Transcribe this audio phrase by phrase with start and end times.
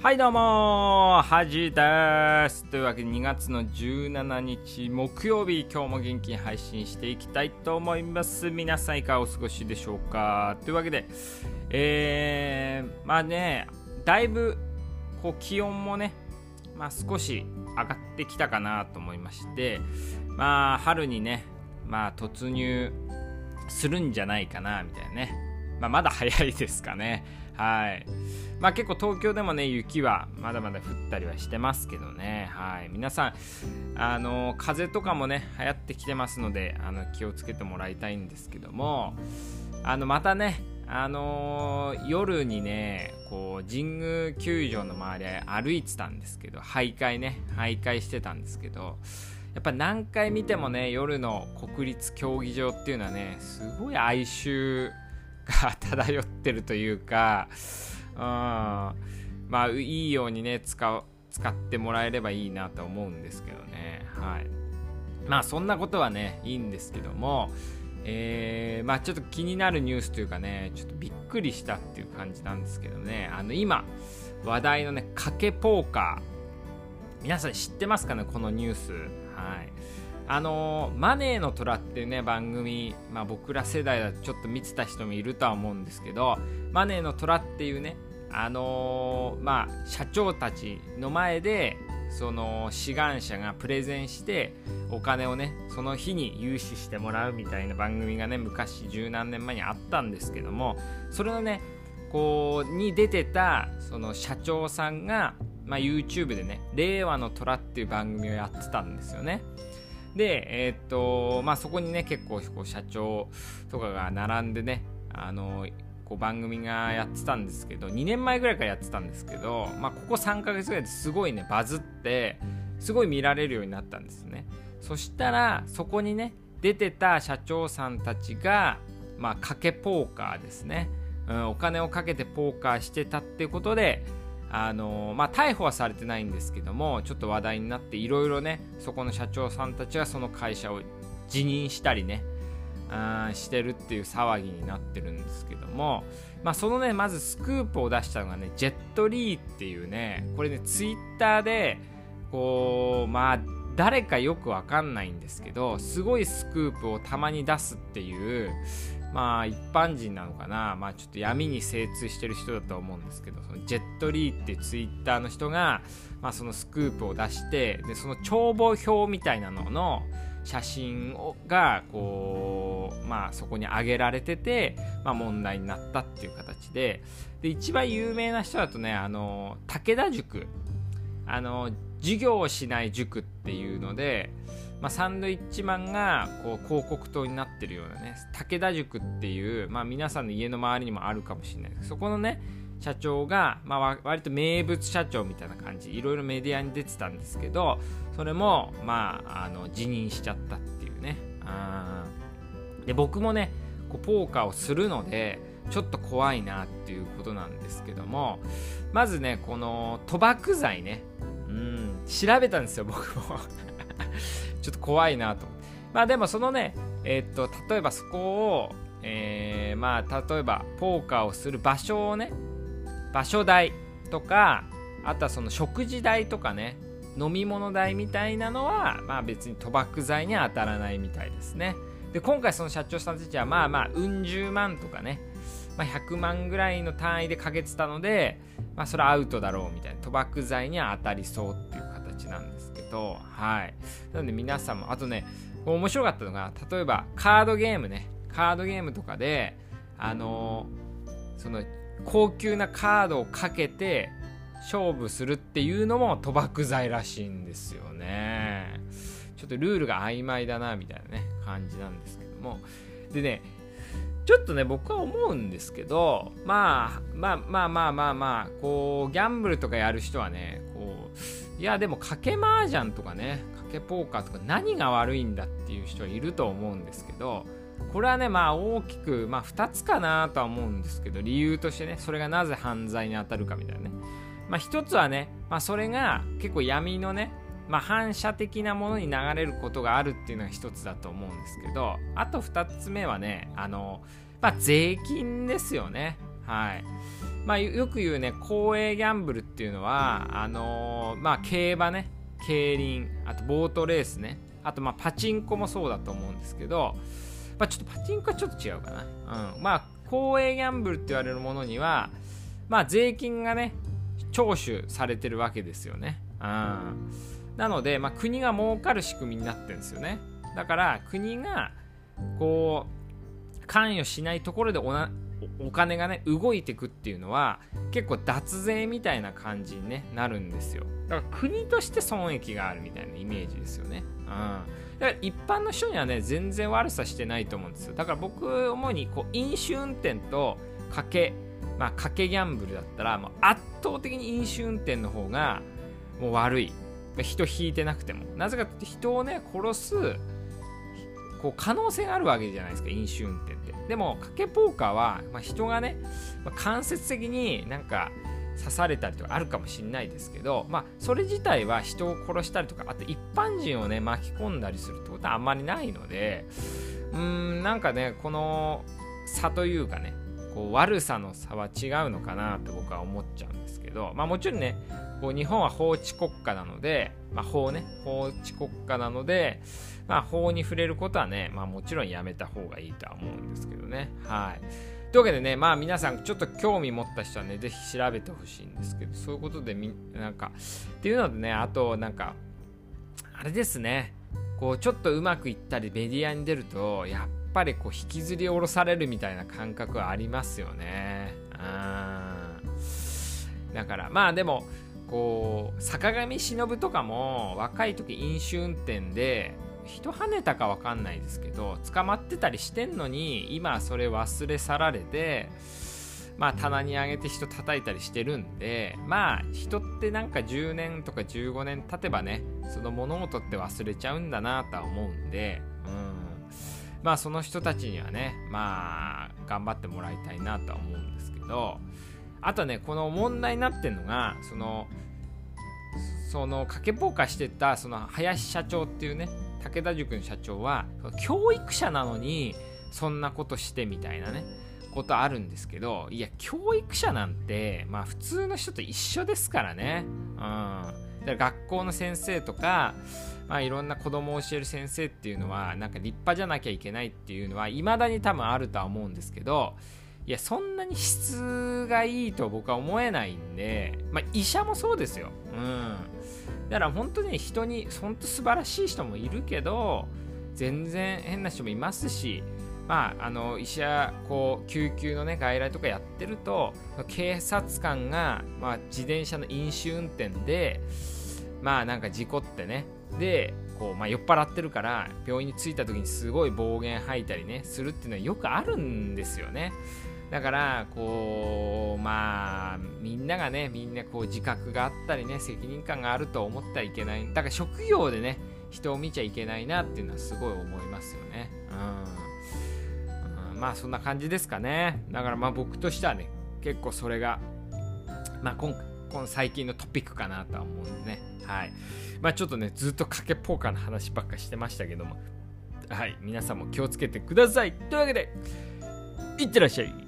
[0.00, 2.64] はいどうもはじです。
[2.66, 8.48] というわけで2月の17日木曜日今日も元気に配信していきたいと思います。
[8.48, 10.56] 皆さんいかがお過ごしでしょうか。
[10.64, 11.08] というわけで
[11.70, 13.66] えー、まあね
[14.04, 14.56] だいぶ
[15.20, 16.12] こう気温もね
[16.76, 17.44] まあ少し
[17.76, 19.80] 上がってきたかなと思いまして
[20.28, 21.44] まあ春にね
[21.88, 22.92] まあ突入
[23.68, 25.34] するんじゃないかなみたいなね。
[25.80, 27.47] まあまだ早いですかね。
[27.58, 28.06] はい。
[28.60, 32.48] まあ結構東京でもね雪はまだまだ降ったりはしてますけどね。
[32.52, 32.88] はい。
[32.88, 33.34] 皆さん
[33.96, 39.14] あの風邪とかもね流行ってきてますのであの気をつけてもらいたいんですけども
[39.82, 48.96] あのまたねあのー、夜にねこう神宮球場の周り歩いてたんですけど徘徊ね徘徊してたんですけど
[49.54, 54.90] やっぱ何回見てもね夜の国立競技場っていうのはねすごい哀愁
[55.48, 57.48] が 漂ってるというか、
[58.14, 58.94] うん、ま
[59.52, 64.06] あいいようにね使う使ってもらえればいいなと思うんですけどね。
[64.14, 64.46] はい。
[65.28, 67.50] まあそんなことはねいいんですけども
[68.04, 73.30] えー、まあちょっと気になるニュースというかねちょっとびっくりしたっていう感じなんですけどね。
[73.32, 73.84] あの今
[74.44, 76.38] 話題のね賭けポーカー。
[77.22, 78.92] 皆さん知ってますかねこのニュース。
[79.34, 79.72] はい。
[80.30, 86.38] あのマネーの虎っていうね番組、まあ、僕ら世代だとちょっと見てた人もいるとは思うんですけど
[86.70, 87.96] マネーの虎っていうね
[88.30, 91.78] あの、まあ社長たちの前で
[92.10, 94.54] その志願者がプレゼンして
[94.90, 100.76] お金をねその日に融資してもらうみたいな番組がね昔十何年前にあったんですけども
[101.10, 101.60] それのね
[102.10, 105.34] こうに出てたその社長さんが、
[105.66, 109.42] まあ、YouTube でね「令和の虎」っていう番組をやってたんですよね。
[110.18, 113.28] で、えー、っと、まあ、そこにね、結構こう社長
[113.70, 114.82] とかが並んでね、
[115.14, 115.64] あの、
[116.04, 122.40] こう番組がやってたんですけど、2年前ぐらいからやってたんですけど、まあ、ここ3ヶ月ぐらいですごいね、バズって、
[122.80, 124.44] すごい見られるようになったんですね。
[124.80, 128.78] そしたら、そこにね、出てた社長さんたちが、
[129.18, 130.90] まあ、賭けポーカーですね。
[131.28, 134.02] うん、お金をかけてポーカーしてたっていうことで、
[134.50, 140.80] あのまあ、逮捕はされてないんですけどもちょっと話題になっていろいろねそこの社長さんたちがその会社を
[141.28, 142.24] 辞任したりね
[142.90, 146.04] あしてるっていう騒ぎになってるんですけども、
[146.42, 151.78] まあ、そのねまずスクープを出したのがねジェットリーっていうねこれねツイッターで
[152.30, 153.40] こうまあ
[153.76, 158.50] 誰かよくわかんないんですけどすごいスクープをたまに出すっていう
[159.18, 165.82] まあ一般人なのかな、まあちょっと闇に精通してる人だと思うんですけど、そのジェットリーってツイッターの人が、
[166.22, 170.02] まあそのスクープを出して、で、その帳簿表みたいなのの
[170.44, 177.02] 写真をが、こう、まあそこに上げられてて、まあ問題になったっていう形で、
[177.42, 180.46] で、一番有名な人だとね、あの、武田塾、
[181.26, 181.70] あの、
[182.00, 184.30] 授業をしない塾っていうので、
[184.80, 191.70] まあ、サンドイッチマンがこう広告塔になってるようなね武田塾っていう、まあ、皆さんの家の周りにもあるかもしれない。
[191.72, 192.40] ですそこのね
[192.80, 195.96] 社長が、まあ、割と名物社長みたいな感じ。
[195.96, 197.80] いろいろメディアに出てたんですけど
[198.14, 201.16] それも、まあ、あの辞任しちゃったっていうね。
[201.44, 202.04] あ
[202.86, 203.50] で僕もね
[203.88, 205.40] こうポーカーをするので
[205.70, 208.38] ちょっと怖いなっていうことなんですけども
[208.92, 211.02] まずねこの賭博罪ね。
[211.48, 212.00] うん。
[212.06, 213.38] 調べたんですよ僕も。
[214.62, 215.46] ちょっと怖いなと。
[215.92, 216.74] まあでもそのね、
[217.04, 222.32] えー、っと、例えばそこを、えー、まあ例えばポーカーをする場所をね、
[223.12, 223.72] 場所代
[224.10, 224.64] とか、
[225.04, 226.76] あとはその食事代とかね、
[227.16, 231.74] 飲み物代みたいなのは、まあ別に賭博罪には当たらないみたいですね。
[232.12, 235.20] で、今回その社長さんたちは、まあまあ、うん十万とかね、
[235.76, 238.40] まあ、100万ぐらいの単位でかけてたので、
[238.74, 242.57] まあ、それはアウトだろうみたいな賭博罪には当たりそうっていう形なんです
[242.90, 243.74] ど、はい。
[244.12, 245.24] なので皆さんも、あとね、
[245.64, 249.56] 面白かったのが、例えばカードゲームね、カードゲームとかで、
[249.98, 251.62] あのー、その、
[252.04, 254.10] 高級なカードをかけて
[254.60, 258.80] 勝負するっていうのも賭博罪らしいんですよね。
[259.36, 262.58] ちょっとルールが曖昧だな、みたいなね、感じなんですけども。
[263.12, 263.42] でね、
[264.28, 271.18] ちょっとね、僕は思うんですけど、まあ、まあまあまあまあまあ、こう、ギャンブルとかやる人はね、こう、
[271.58, 277.46] いや、でも賭け麻雀とかね、賭けポーカーとか何が悪いんだっていう人はいると思うんですけど、
[277.92, 283.90] これはね、まあ大きく、まあ2つかなとは思うんですけど、理由としてね、それがなぜ犯罪に当たるかみたいなね。
[284.48, 287.32] まあ1つはね、まあそれが結構闇のね、
[287.68, 294.02] まあ、反射的なものに流れることがあるっていうのが一つだと思うんですけどあと二つ目はねあの、
[294.40, 296.16] まあ、税金ですよね
[296.48, 296.84] はい。
[297.46, 302.10] まあ、よく言うね公営ギャンブルっていうのはあのー、まあ競馬ね
[302.46, 306.94] 競輪あとボートレースねあとまあパチンコもそうだと思うんですけど、
[307.58, 312.10] まあ、ちょっとパチンコはちょっと違うかな、うん、まあ公営ギャンブルって言われるものには
[312.68, 313.72] まあ税金がね
[314.30, 317.10] 徴収されてるわけですよね、うん、
[317.56, 320.18] なので、まあ、国が儲かる仕組みになってるんですよね。
[320.54, 321.72] だから国が
[322.38, 322.86] こ
[323.62, 325.10] う関与しないところでおな
[325.60, 330.84] お金がね動いてくっていうのは結構脱税みたいな感じに、ね、なるんですよ。
[331.08, 334.04] だから国として損益があるみたいなイメージですよね。
[334.20, 334.26] うん。
[334.26, 337.94] だから一般の人にはね全然悪さしてないと思うんですよ。
[337.94, 340.58] だから僕主にこう飲酒運転と
[340.90, 341.32] 賭け
[341.78, 345.62] まあ賭けギャンブルだったらもう圧倒的に飲酒運転の方が
[346.20, 346.72] もう悪い。
[347.22, 348.24] 人引いてなくても。
[348.36, 350.16] なぜかって人をね殺す
[351.40, 353.74] こう可能性があるわけじゃないですか飲酒運転って。
[353.88, 355.96] でも賭けポーカーは、まあ、人がね、
[356.44, 358.10] まあ、間接的になんか
[358.58, 366.44] 刺されたりとかあるかもしれないですけど、まあ、それ自体は人を殺したりとかあと一般人をね巻き込んだりするってことはあんまりないので
[367.12, 368.84] うーんなんかねこの
[369.26, 370.12] 差というかね
[370.54, 374.76] こう悪さの差は違うのかなと僕は思っちゃうんですけど、まあ、もちろんね
[375.20, 379.60] こう日本は法治国家なので、まあ、法ね法治国家なので、
[380.06, 384.10] まあ、法に触れることはね、まあ、もちろんやめた方がいいとは思うんですけどね。
[384.24, 384.60] はい。
[385.12, 390.52] というわけでねまあ皆さんちょっと興味持った人はねぜひ調べてほしいんですけどそういうことでみなんか
[390.98, 392.34] っていうのでねあとなんか
[393.34, 394.14] あれですね。
[394.58, 401.32] こうちょっとうまくいったりメディアに出るとやっぱりこう引きずり下ろされるみたいな感覚はありますよね。
[401.52, 402.18] うん
[403.74, 404.64] だからまあでも
[405.10, 415.48] こう坂上忍とかも若い時飲酒運転で人跳ねたか分かんないですけど捕まってたりしてんのに今それ忘れ去られて
[416.36, 426.18] まあ棚に上げて人叩いたりしてるんでまあ人ってなんか10年とか15年経てばねその物事って忘れちゃうんだなとは思うんでうん。
[427.02, 431.78] まあその人たちにはねまあ頑張ってもらいたいなとは思うんですけど
[432.40, 434.86] あとねこの問題になってるのがその
[436.30, 439.28] その賭けポーカーしてたその林社長っていうね
[439.62, 440.86] 武田塾の社長は
[441.24, 442.54] 教育者なのに
[442.92, 444.44] そんなことしてみたいなね
[444.94, 450.04] ことあるんですけどいや教育者なんてまあ普通の人と一緒ですからね。
[450.36, 451.08] うん。
[451.20, 452.94] だから学校の先生とか
[453.48, 459.74] まあいろんな子供を教える先生っていうのはなんか立派じゃなきゃいけないっていうのは未だに多分あるとは思うんですけど
[460.28, 465.30] いやそんなに質がいいと僕は思えないんでまあ医者もそうですよ。
[465.54, 465.96] うん。
[466.68, 470.06] だから本当に人に本当素晴らしい人もいるけど
[470.54, 472.42] 全然変な人もいますし
[472.86, 476.72] まあ、あの医者こう救急のね外来とかやってると
[477.06, 480.80] 警察官が、まあ、自転車の飲酒運転で
[481.60, 482.84] まあなんか事故ってね。
[483.18, 489.72] でこう、まあ、酔っ払ってるから病院に着いた時にすごい暴言吐いたりねするっていうのはよくあるんですよね。
[490.30, 497.26] だからこうまあみんながねみんなこう自覚があったりね責任感があると思ってはいけない。
[497.28, 498.38] だから職業でね
[498.70, 501.50] 人を見ちゃいけないなっていうのはすごい思いますよね。
[501.70, 501.74] う
[503.50, 505.02] ん、うん、まあそんな感じですかね。
[505.10, 506.28] だからまあ僕としてはね
[506.60, 507.38] 結構それが
[508.42, 508.74] まあ今
[509.10, 511.20] この最近のトピックかなとは思うんでね。
[511.46, 511.72] はい。
[512.20, 515.16] まあちょっとねずっと賭けポーカーの話ばっかしてましたけども。
[515.88, 516.18] はい。
[516.20, 517.72] 皆さんも気をつけてください。
[517.72, 518.30] というわけで
[519.38, 520.07] いってらっしゃい。